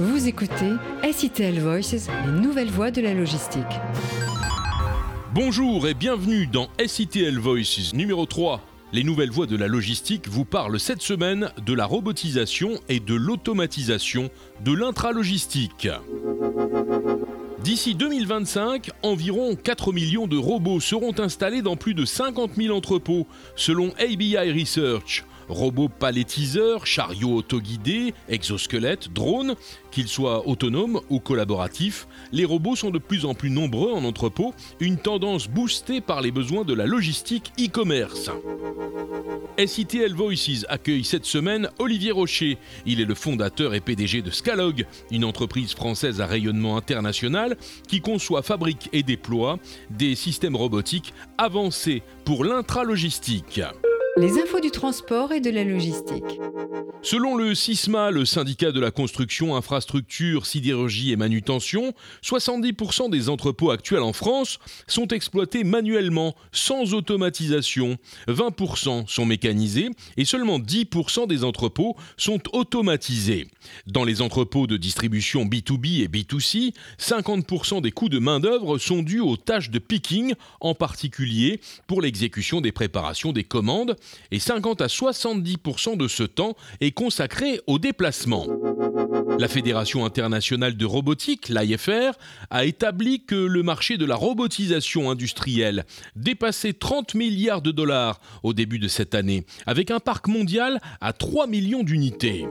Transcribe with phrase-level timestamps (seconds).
[0.00, 0.74] Vous écoutez
[1.12, 3.64] SITL Voices, les nouvelles voies de la logistique.
[5.34, 8.60] Bonjour et bienvenue dans SITL Voices numéro 3.
[8.92, 13.14] Les nouvelles voies de la logistique vous parlent cette semaine de la robotisation et de
[13.16, 14.30] l'automatisation
[14.64, 15.88] de l'intralogistique.
[17.64, 23.26] D'ici 2025, environ 4 millions de robots seront installés dans plus de 50 000 entrepôts,
[23.56, 25.24] selon ABI Research.
[25.48, 29.54] Robots palettiseurs, chariots autoguidés, exosquelettes, drones,
[29.90, 34.54] qu'ils soient autonomes ou collaboratifs, les robots sont de plus en plus nombreux en entrepôt,
[34.80, 38.30] une tendance boostée par les besoins de la logistique e-commerce.
[39.66, 42.58] SITL Voices accueille cette semaine Olivier Rocher.
[42.86, 47.56] Il est le fondateur et PDG de Scalog, une entreprise française à rayonnement international
[47.88, 49.58] qui conçoit, fabrique et déploie
[49.90, 53.60] des systèmes robotiques avancés pour l'intralogistique.
[54.16, 56.40] Les infos du transport et de la logistique.
[57.02, 61.94] Selon le CISMA, le syndicat de la construction, infrastructure, sidérurgie et manutention,
[62.24, 67.96] 70% des entrepôts actuels en France sont exploités manuellement, sans automatisation.
[68.26, 73.46] 20% sont mécanisés et seulement 10% des entrepôts sont automatisés.
[73.86, 79.20] Dans les entrepôts de distribution B2B et B2C, 50% des coûts de main-d'œuvre sont dus
[79.20, 83.96] aux tâches de picking, en particulier pour l'exécution des préparations des commandes,
[84.30, 88.46] et 50 à 70% de ce temps est consacré au déplacement.
[89.38, 92.10] La Fédération internationale de robotique, l'IFR,
[92.50, 95.84] a établi que le marché de la robotisation industrielle
[96.16, 101.12] dépassait 30 milliards de dollars au début de cette année, avec un parc mondial à
[101.12, 102.46] 3 millions d'unités.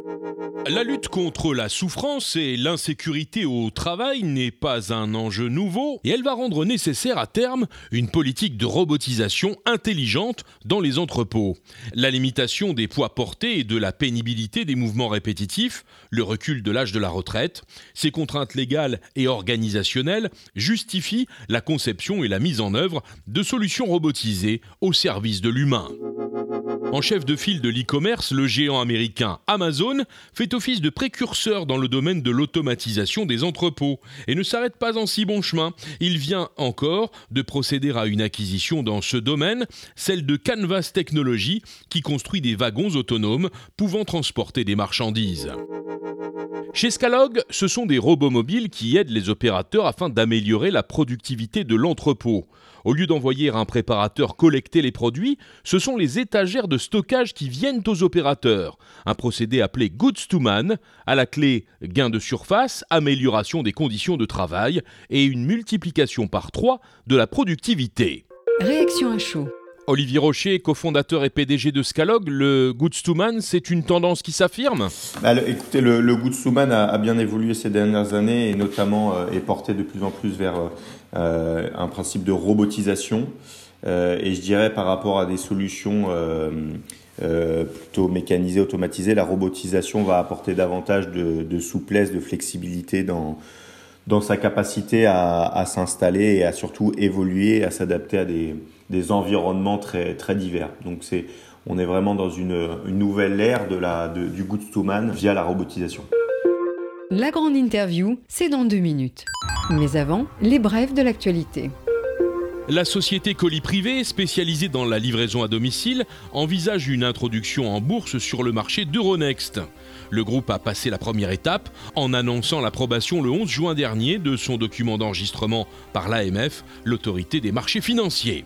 [0.69, 6.09] La lutte contre la souffrance et l'insécurité au travail n'est pas un enjeu nouveau et
[6.09, 11.55] elle va rendre nécessaire à terme une politique de robotisation intelligente dans les entrepôts.
[11.93, 16.71] La limitation des poids portés et de la pénibilité des mouvements répétitifs, le recul de
[16.77, 17.63] l'âge de la retraite,
[17.95, 23.87] ces contraintes légales et organisationnelles justifient la conception et la mise en œuvre de solutions
[23.87, 25.89] robotisées au service de l'humain.
[26.91, 30.03] En chef de file de l'e-commerce, le géant américain Amazon
[30.33, 34.97] fait office de précurseur dans le domaine de l'automatisation des entrepôts et ne s'arrête pas
[34.97, 35.73] en si bon chemin.
[35.99, 39.65] Il vient encore de procéder à une acquisition dans ce domaine,
[39.95, 45.51] celle de Canvas Technology, qui construit des wagons autonomes pouvant transporter des marchandises.
[46.73, 51.63] Chez Scalog, ce sont des robots mobiles qui aident les opérateurs afin d'améliorer la productivité
[51.63, 52.47] de l'entrepôt.
[52.87, 57.49] Au lieu d'envoyer un préparateur collecter les produits, ce sont les étagères de stockage qui
[57.49, 58.77] viennent aux opérateurs.
[59.05, 64.15] Un procédé appelé Goods to Man, à la clé gain de surface, amélioration des conditions
[64.15, 68.25] de travail et une multiplication par trois de la productivité.
[68.61, 69.49] Réaction à chaud.
[69.89, 74.33] Olivier Rocher, cofondateur et PDG de Scalog, le Goods to Man, c'est une tendance qui
[74.33, 74.89] s'affirme?
[75.21, 79.15] Bah, Écoutez, le, le Goods to Man a, bien évolué ces dernières années et notamment
[79.15, 80.67] euh, est porté de plus en plus vers euh,
[81.17, 83.27] un principe de robotisation.
[83.85, 86.07] Euh, et je dirais par rapport à des solutions
[87.17, 93.37] plutôt mécanisées, automatisées, la robotisation va apporter davantage de, souplesse, de flexibilité dans,
[94.05, 100.15] dans sa capacité à, s'installer et à surtout évoluer, à s'adapter à des environnements très,
[100.15, 100.69] très divers.
[100.85, 101.25] Donc c'est,
[101.69, 105.43] on est vraiment dans une, nouvelle ère de la, du good to man via la
[105.43, 106.03] robotisation.
[107.09, 109.25] La grande interview, c'est dans deux minutes.
[109.69, 111.71] Mais avant, les brèves de l'actualité.
[112.69, 118.17] La société Colis Privé, spécialisée dans la livraison à domicile, envisage une introduction en bourse
[118.17, 119.59] sur le marché d'Euronext.
[120.09, 124.37] Le groupe a passé la première étape en annonçant l'approbation le 11 juin dernier de
[124.37, 128.45] son document d'enregistrement par l'AMF, l'autorité des marchés financiers.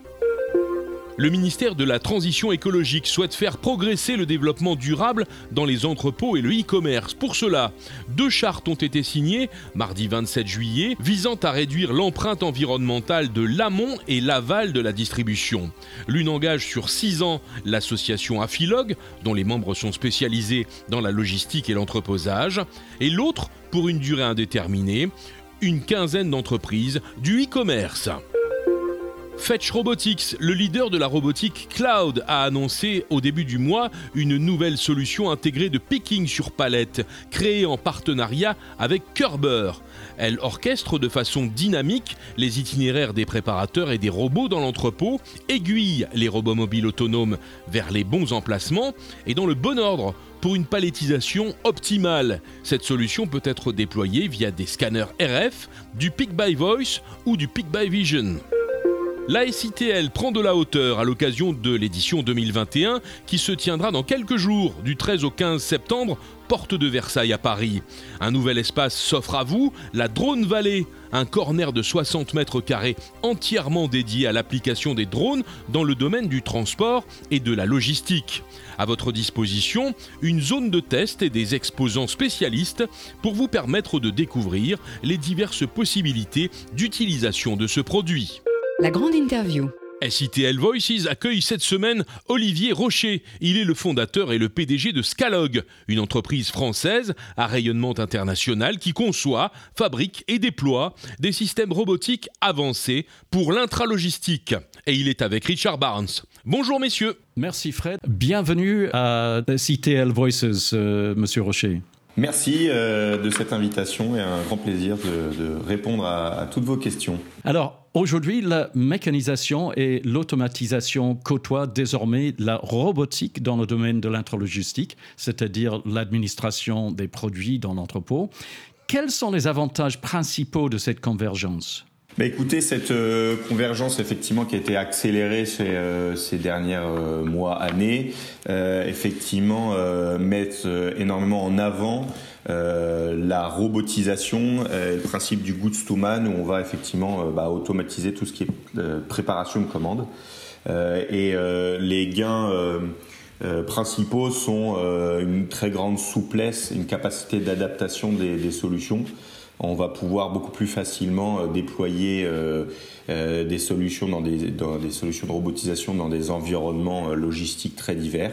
[1.18, 6.38] Le ministère de la Transition écologique souhaite faire progresser le développement durable dans les entrepôts
[6.38, 7.12] et le e-commerce.
[7.12, 7.72] Pour cela,
[8.08, 13.98] deux chartes ont été signées mardi 27 juillet visant à réduire l'empreinte environnementale de l'amont
[14.08, 15.70] et l'aval de la distribution.
[16.08, 21.68] L'une engage sur six ans l'association Afilog, dont les membres sont spécialisés dans la logistique
[21.68, 22.62] et l'entreposage,
[23.00, 25.10] et l'autre, pour une durée indéterminée,
[25.60, 28.08] une quinzaine d'entreprises du e-commerce.
[29.42, 34.36] Fetch Robotics, le leader de la robotique cloud, a annoncé au début du mois une
[34.36, 39.72] nouvelle solution intégrée de picking sur palette, créée en partenariat avec Kerber.
[40.16, 46.06] Elle orchestre de façon dynamique les itinéraires des préparateurs et des robots dans l'entrepôt, aiguille
[46.14, 47.36] les robots mobiles autonomes
[47.66, 48.92] vers les bons emplacements
[49.26, 52.42] et dans le bon ordre pour une palettisation optimale.
[52.62, 57.48] Cette solution peut être déployée via des scanners RF, du Pick by Voice ou du
[57.48, 58.36] Pick by Vision.
[59.28, 64.02] La SITL prend de la hauteur à l'occasion de l'édition 2021 qui se tiendra dans
[64.02, 67.82] quelques jours, du 13 au 15 septembre, porte de Versailles à Paris.
[68.20, 72.96] Un nouvel espace s'offre à vous, la Drone Valley, un corner de 60 mètres carrés
[73.22, 78.42] entièrement dédié à l'application des drones dans le domaine du transport et de la logistique.
[78.76, 82.84] À votre disposition, une zone de test et des exposants spécialistes
[83.22, 88.42] pour vous permettre de découvrir les diverses possibilités d'utilisation de ce produit.
[88.80, 89.70] La grande interview.
[90.08, 93.22] SITL Voices accueille cette semaine Olivier Rocher.
[93.40, 98.78] Il est le fondateur et le PDG de Scalog, une entreprise française à rayonnement international
[98.78, 104.54] qui conçoit, fabrique et déploie des systèmes robotiques avancés pour l'intralogistique.
[104.86, 106.08] Et il est avec Richard Barnes.
[106.44, 107.18] Bonjour messieurs.
[107.36, 107.98] Merci Fred.
[108.08, 111.82] Bienvenue à CTL Voices, euh, monsieur Rocher.
[112.16, 117.18] Merci euh, de cette invitation et un grand plaisir de, répondre à, toutes vos questions.
[117.44, 124.96] Alors, aujourd'hui, la mécanisation et l'automatisation côtoient désormais la robotique dans le domaine de l'intralogistique,
[125.16, 128.28] c'est-à-dire l'administration des produits dans l'entrepôt.
[128.88, 131.86] Quels sont les avantages principaux de cette convergence?
[132.18, 137.24] Bah écoutez, cette euh, convergence effectivement qui a été accélérée ces, euh, ces dernières euh,
[137.24, 138.12] mois, années,
[138.46, 139.74] effectivement
[140.18, 140.50] met
[140.98, 142.06] énormément en avant
[142.48, 148.26] la robotisation, le principe du goods to man où on va effectivement bah, automatiser tout
[148.26, 150.06] ce qui est préparation de commande.
[150.68, 151.34] et
[151.78, 152.50] les gains
[153.68, 154.76] principaux sont
[155.20, 159.04] une très grande souplesse, une capacité d'adaptation des solutions
[159.62, 162.64] on va pouvoir beaucoup plus facilement euh, déployer euh,
[163.08, 168.32] euh, des solutions dans des, solutions de robotisation dans des environnements logistiques très divers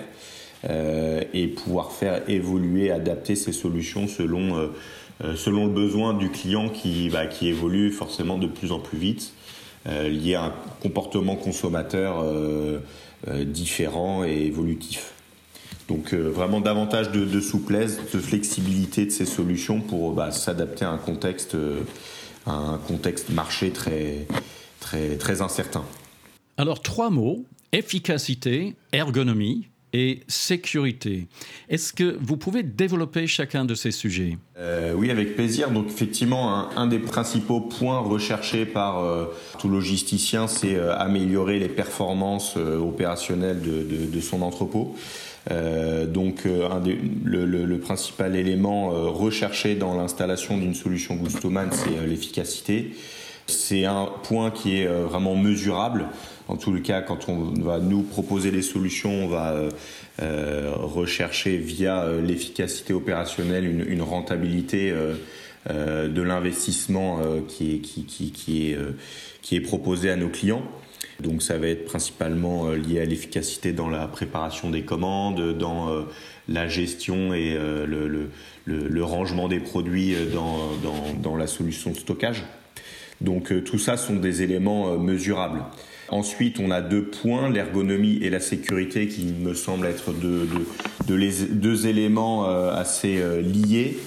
[1.34, 4.68] et pouvoir faire évoluer, adapter ces solutions selon
[5.22, 6.70] le besoin du client
[7.14, 9.32] bah, qui évolue forcément de plus en plus vite
[9.86, 12.26] lié à un comportement consommateur
[13.46, 15.14] différent et évolutif.
[15.90, 20.92] Donc euh, vraiment davantage de, souplesse, de flexibilité de ces solutions pour bah, s'adapter à
[20.92, 21.82] un contexte, euh,
[22.46, 24.28] un contexte marché très,
[24.80, 25.84] très, très incertain.
[26.58, 31.28] Alors trois mots, efficacité, ergonomie et sécurité.
[31.68, 34.38] Est-ce que vous pouvez développer chacun de ces sujets?
[34.60, 35.72] Euh, Oui, avec plaisir.
[35.72, 39.04] Donc effectivement, un, des principaux points recherchés par
[39.58, 44.96] tout logisticien, c'est améliorer les performances opérationnelles de, de son entrepôt.
[45.52, 46.68] Euh, donc euh,
[47.24, 52.92] le, principal élément euh, recherché dans l'installation d'une solution Gustoman, c'est l'efficacité.
[53.48, 56.06] C'est un point qui est vraiment mesurable.
[56.48, 59.56] En tout le cas, quand on va nous proposer des solutions, on va
[60.20, 64.94] rechercher via l'efficacité opérationnelle une, rentabilité
[65.68, 68.78] de l'investissement qui est, qui, qui, est,
[69.42, 70.62] qui est proposé à nos clients.
[71.20, 75.90] Donc ça va être principalement euh, lié à l'efficacité dans la préparation des commandes, dans
[75.90, 76.04] euh,
[76.48, 77.86] la gestion et euh,
[78.66, 82.44] le, rangement des produits dans, la solution de stockage.
[83.22, 85.64] Donc tout ça sont des éléments mesurables.
[86.10, 90.48] Ensuite, on a deux points, l'ergonomie et la sécurité, qui me semblent être deux,
[91.08, 93.98] deux éléments assez liés,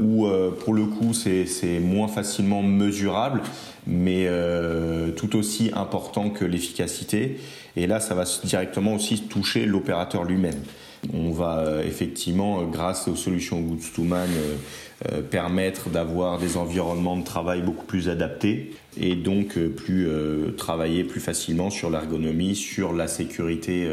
[0.00, 0.28] où
[0.60, 3.42] pour le coup c'est moins facilement mesurable,
[3.86, 7.38] mais euh, tout aussi important que l'efficacité.
[7.76, 10.60] Et là, ça va directement aussi toucher l'opérateur lui-même.
[11.12, 14.28] On va euh, effectivement, euh, grâce aux solutions Goods to Man,
[15.30, 20.08] permettre d'avoir des environnements de travail beaucoup plus adaptés et donc plus
[20.56, 23.86] travailler plus facilement sur l'ergonomie, sur la sécurité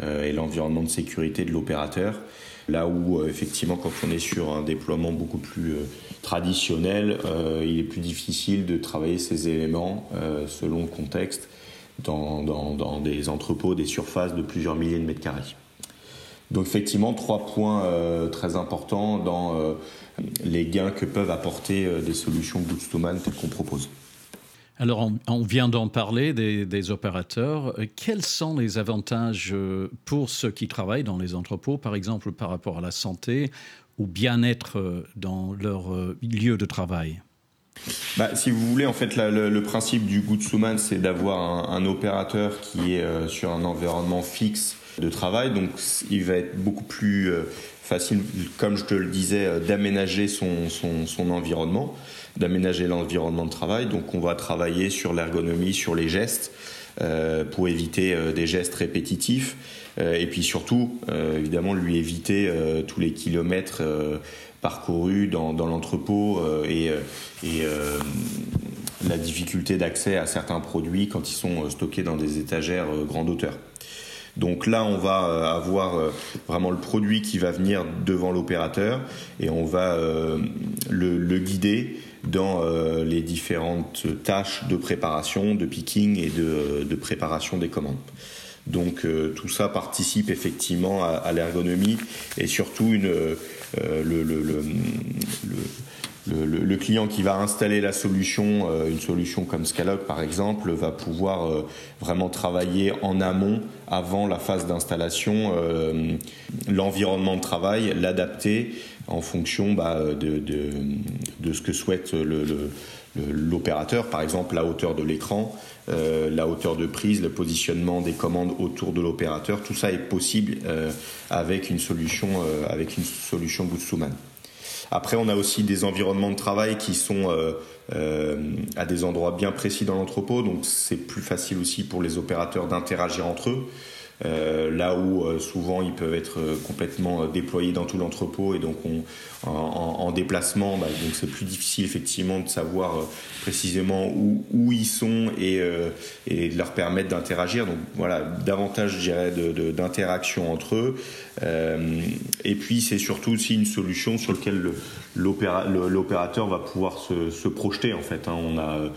[0.00, 2.20] et l'environnement de sécurité de l'opérateur.
[2.68, 5.74] Là où effectivement quand on est sur un déploiement beaucoup plus
[6.22, 11.48] traditionnel, euh, il est plus difficile de travailler ces éléments euh, selon le contexte
[12.04, 15.54] dans, des entrepôts, des surfaces de plusieurs milliers de mètres carrés.
[16.50, 19.54] Donc effectivement, trois points euh, très importants dans
[20.44, 23.88] les gains que peuvent apporter des solutions Bootstoman telles qu'on propose.
[24.78, 27.74] Alors, on, vient d'en parler des, opérateurs.
[27.94, 29.54] Quels sont les avantages
[30.04, 33.52] pour ceux qui travaillent dans les entrepôts, par exemple par rapport à la santé
[33.98, 37.22] ou bien-être euh, dans leur euh, lieu de travail
[38.18, 42.94] bah, si vous voulez, en fait, le, principe du Gutsuman, c'est d'avoir un, opérateur qui
[42.94, 45.52] est euh, sur un environnement fixe de travail.
[45.52, 45.70] Donc,
[46.10, 47.32] il va être beaucoup plus
[47.82, 48.20] facile,
[48.58, 50.68] comme je te le disais, d'aménager son,
[51.30, 51.96] environnement,
[52.36, 53.86] d'aménager l'environnement de travail.
[53.86, 56.52] Donc, on va travailler sur l'ergonomie, sur les gestes,
[57.50, 59.56] pour éviter des gestes répétitifs.
[59.98, 63.82] Euh, et puis surtout, euh, évidemment, lui éviter euh, tous les kilomètres
[64.60, 66.92] parcourus dans, dans l'entrepôt et,
[67.42, 67.62] et,
[69.08, 73.58] la difficulté d'accès à certains produits quand ils sont stockés dans des étagères grande hauteur.
[74.36, 76.10] Donc là, on va avoir
[76.48, 79.00] vraiment le produit qui va venir devant l'opérateur
[79.40, 79.98] et on va
[80.88, 82.64] le, guider dans
[83.04, 87.96] les différentes tâches de préparation, de picking et de préparation des commandes.
[88.66, 91.98] Donc euh, tout ça participe effectivement à, l'ergonomie
[92.38, 93.34] et surtout une, euh,
[93.76, 94.62] le,
[96.30, 100.90] le, client qui va installer la solution, euh, une solution comme Scalog par exemple, va
[100.90, 101.64] pouvoir
[102.00, 105.52] vraiment travailler en amont avant la phase d'installation,
[106.68, 108.74] l'environnement de travail, l'adapter
[109.08, 112.14] en fonction bah, de, ce que souhaite
[113.16, 115.54] l'opérateur, par exemple la hauteur de l'écran,
[115.88, 119.98] euh, la hauteur de prise, le positionnement des commandes autour de l'opérateur, tout ça est
[119.98, 120.92] possible euh,
[121.28, 122.96] avec une solution euh, avec
[124.90, 127.28] Après, on a aussi des environnements de travail qui sont
[128.76, 132.68] à des endroits bien précis dans l'entrepôt, donc c'est plus facile aussi pour les opérateurs
[132.68, 133.66] d'interagir entre eux.
[134.24, 138.60] Euh, là où euh, souvent ils peuvent être euh, complètement déployés dans tout l'entrepôt et
[138.60, 138.76] donc
[139.44, 143.04] en, déplacement, bah, donc c'est plus difficile effectivement de savoir
[143.40, 145.60] précisément où, ils sont et,
[146.28, 147.66] et de leur permettre d'interagir.
[147.66, 150.94] Donc voilà, davantage je d'interaction entre eux.
[152.44, 154.62] Et puis c'est surtout aussi une solution sur laquelle
[155.16, 158.28] l'opérateur va pouvoir se, projeter en fait.
[158.28, 158.36] Hein.
[158.36, 158.90] On a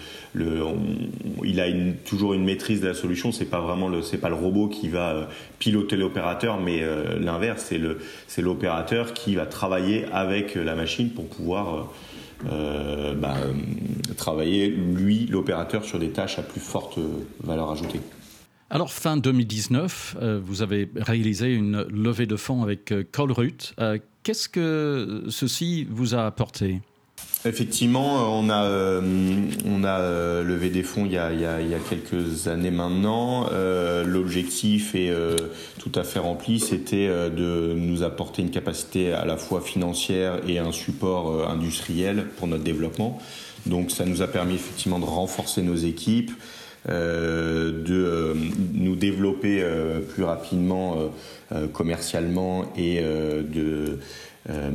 [1.44, 1.68] il a
[2.06, 3.32] toujours une maîtrise de la solution.
[3.32, 5.26] C'est pas vraiment c'est pas le robot qui va euh,
[5.60, 7.72] piloter l'opérateur, mais euh, l'inverse,
[8.28, 11.92] c'est l'opérateur qui va travailler avec la machine pour pouvoir
[12.52, 13.38] euh, bah,
[14.18, 17.00] travailler lui, l'opérateur, sur des tâches à plus forte
[17.44, 18.02] valeur ajoutée.
[18.70, 23.74] Alors, fin 2019, vous avez réalisé une levée de fonds avec Colruyt.
[24.24, 26.82] Qu'est-ce que ceci vous a apporté?
[27.48, 29.02] Effectivement, on a, euh,
[29.68, 33.48] on a euh, levé des fonds il y a, il y a, quelques années maintenant.
[33.54, 35.36] Euh, L'objectif est euh,
[35.78, 40.58] tout à fait rempli, c'était de nous apporter une capacité à la fois financière et
[40.58, 43.20] un support industriel pour notre développement.
[43.68, 46.32] Donc ça nous a permis effectivement de renforcer nos équipes,
[46.88, 48.36] de
[48.74, 49.64] nous développer
[50.10, 50.98] plus rapidement
[51.74, 54.00] commercialement et de
[54.48, 54.70] euh,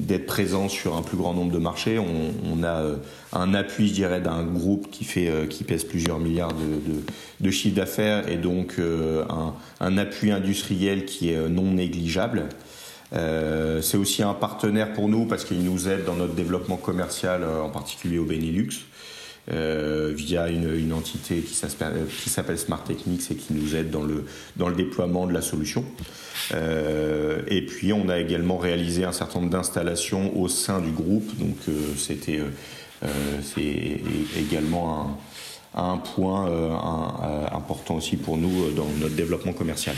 [0.00, 1.96] d'être présent sur un plus grand nombre de marchés.
[1.96, 2.96] On, a euh,
[3.32, 7.00] un appui, je dirais, d'un groupe qui fait, euh, qui pèse plusieurs milliards de, de,
[7.40, 12.48] de chiffre d'affaires et donc un, un, appui industriel qui est non négligeable.
[13.12, 17.44] Euh, c'est aussi un partenaire pour nous parce qu'il nous aide dans notre développement commercial,
[17.44, 18.86] en particulier au Benelux.
[19.52, 25.28] Euh, via une, entité qui s'appelle Smart Techniques et qui nous aide dans le, déploiement
[25.28, 25.84] de la solution.
[26.52, 31.36] Euh, et puis on a également réalisé un certain nombre d'installations au sein du groupe,
[31.38, 32.40] donc euh, c'était
[33.04, 33.06] euh,
[34.36, 35.16] également
[35.74, 36.46] un, point
[37.52, 39.94] important aussi pour nous dans notre développement commercial.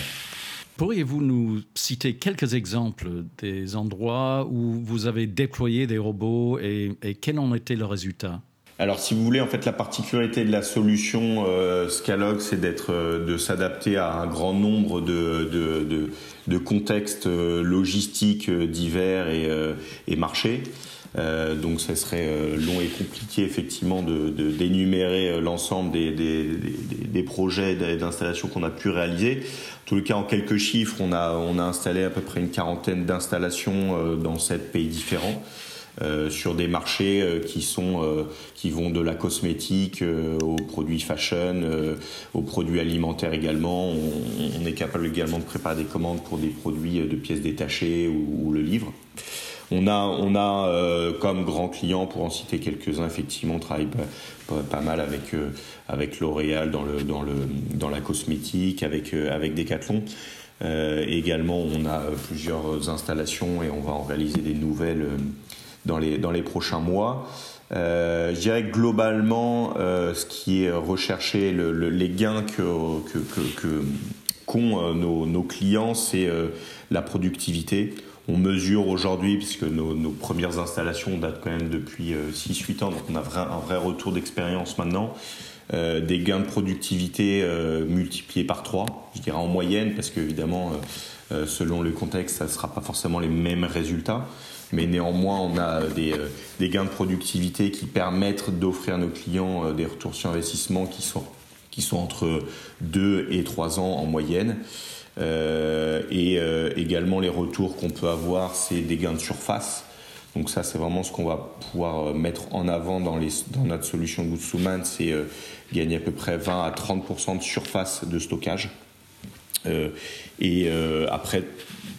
[0.77, 7.39] Pourriez-vous nous citer quelques exemples des endroits où vous avez déployé des robots et quel
[7.39, 8.43] en était le résultat?
[8.81, 12.93] Alors, si vous voulez, en fait, la particularité de la solution euh, Scalog, c'est d'être,
[12.93, 16.11] euh, de s'adapter à un grand nombre de, de, de,
[16.47, 19.49] de contextes euh, logistiques euh, divers et,
[20.07, 20.63] et marchés.
[21.19, 27.23] Euh, donc, ça serait long et compliqué, effectivement, de, d'énumérer l'ensemble des, des, des, des
[27.25, 29.43] projets d'installation qu'on a pu réaliser.
[29.91, 32.51] En les cas, en quelques chiffres, on a, on a installé à peu près une
[32.51, 35.43] quarantaine d'installations dans sept pays différents.
[36.01, 38.23] Euh, sur des marchés euh, qui sont euh,
[38.55, 40.05] qui vont de la cosmétique
[40.43, 41.63] aux produits fashion,
[42.35, 43.91] aux produits alimentaires également.
[43.91, 48.53] On, est capable également de préparer des commandes pour des produits de pièces détachées ou,
[48.53, 48.93] le livre.
[49.71, 53.89] On a, on a comme grands clients, pour en citer quelques-uns, effectivement, on travaille
[54.71, 55.35] pas, mal avec,
[55.89, 57.35] avec L'Oréal dans, le, dans, le,
[57.75, 60.03] dans la cosmétique, avec, avec Decathlon.
[60.63, 65.07] également, on a plusieurs installations et on va en réaliser des nouvelles
[65.87, 67.29] dans les, dans les prochains mois.
[67.73, 72.63] Euh, je dirais que globalement, euh, ce qui est recherché, le, les gains que,
[73.13, 73.19] que,
[73.57, 73.83] que,
[74.47, 76.29] qu'ont euh, nos, nos, clients, c'est
[76.91, 77.95] la productivité.
[78.29, 83.17] On mesure aujourd'hui, puisque nos, premières installations datent quand même depuis 6-8 ans, donc on
[83.17, 85.15] a un vrai retour d'expérience maintenant,
[85.73, 87.43] des gains de productivité
[87.89, 90.73] multipliés par 3, je dirais en moyenne, parce qu'évidemment,
[91.47, 94.27] selon le contexte, ça ne sera pas forcément les mêmes résultats
[94.73, 99.09] mais néanmoins on a des, euh, des gains de productivité qui permettent d'offrir à nos
[99.09, 101.25] clients euh, des retours sur investissement qui sont,
[101.71, 102.41] qui sont entre
[102.81, 104.57] 2 et 3 ans en moyenne.
[105.19, 109.85] Euh, et euh, également les retours qu'on peut avoir, c'est des gains de surface.
[110.37, 113.85] Donc ça, c'est vraiment ce qu'on va pouvoir mettre en avant dans, les, dans notre
[113.85, 115.13] solution Goodsuman, c'est
[115.73, 118.71] gagner à peu près 20 à 30% de surface de stockage.
[120.39, 120.71] et
[121.11, 121.43] après,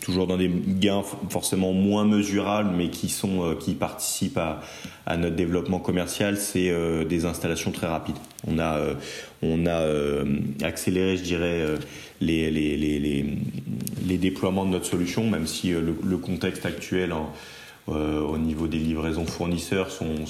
[0.01, 6.37] toujours dans des gains forcément moins mesurables, mais qui euh, participent à, notre développement commercial,
[6.37, 8.17] c'est euh, des installations très rapides.
[8.47, 8.77] On a
[9.41, 10.25] euh,
[10.61, 11.65] accéléré, je dirais,
[12.21, 13.25] les,
[14.17, 17.13] déploiements de notre solution, même si le, contexte actuel
[17.87, 20.25] au niveau des livraisons fournisseurs sont,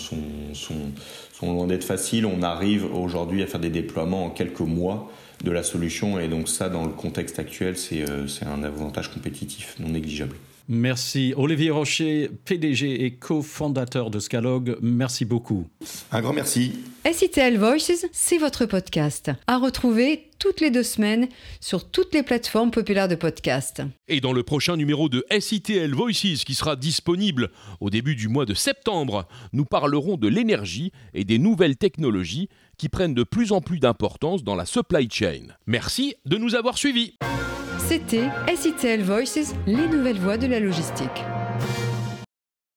[0.54, 2.26] sont loin d'être faciles.
[2.26, 5.12] On arrive aujourd'hui à faire des déploiements en quelques mois
[5.44, 6.20] de la solution.
[6.20, 10.36] Et donc ça, dans le contexte actuel, euh, c'est un avantage compétitif non négligeable.
[10.72, 11.34] Merci.
[11.36, 15.66] Olivier Rocher, PDG et cofondateur de Scalog, merci beaucoup.
[16.12, 16.74] Un grand merci.
[17.12, 19.32] SITL Voices, c'est votre podcast.
[19.48, 21.28] À retrouver toutes les deux semaines
[21.60, 23.82] sur toutes les plateformes populaires de podcast.
[24.08, 28.46] Et dans le prochain numéro de SITL Voices, qui sera disponible au début du mois
[28.46, 32.48] de septembre, nous parlerons de l'énergie et des nouvelles technologies
[32.80, 35.50] qui prennent de plus en plus d'importance dans la supply chain.
[35.68, 37.18] Merci de nous avoir suivis.
[37.78, 41.24] C'était SITL Voices, les nouvelles voies de la logistique.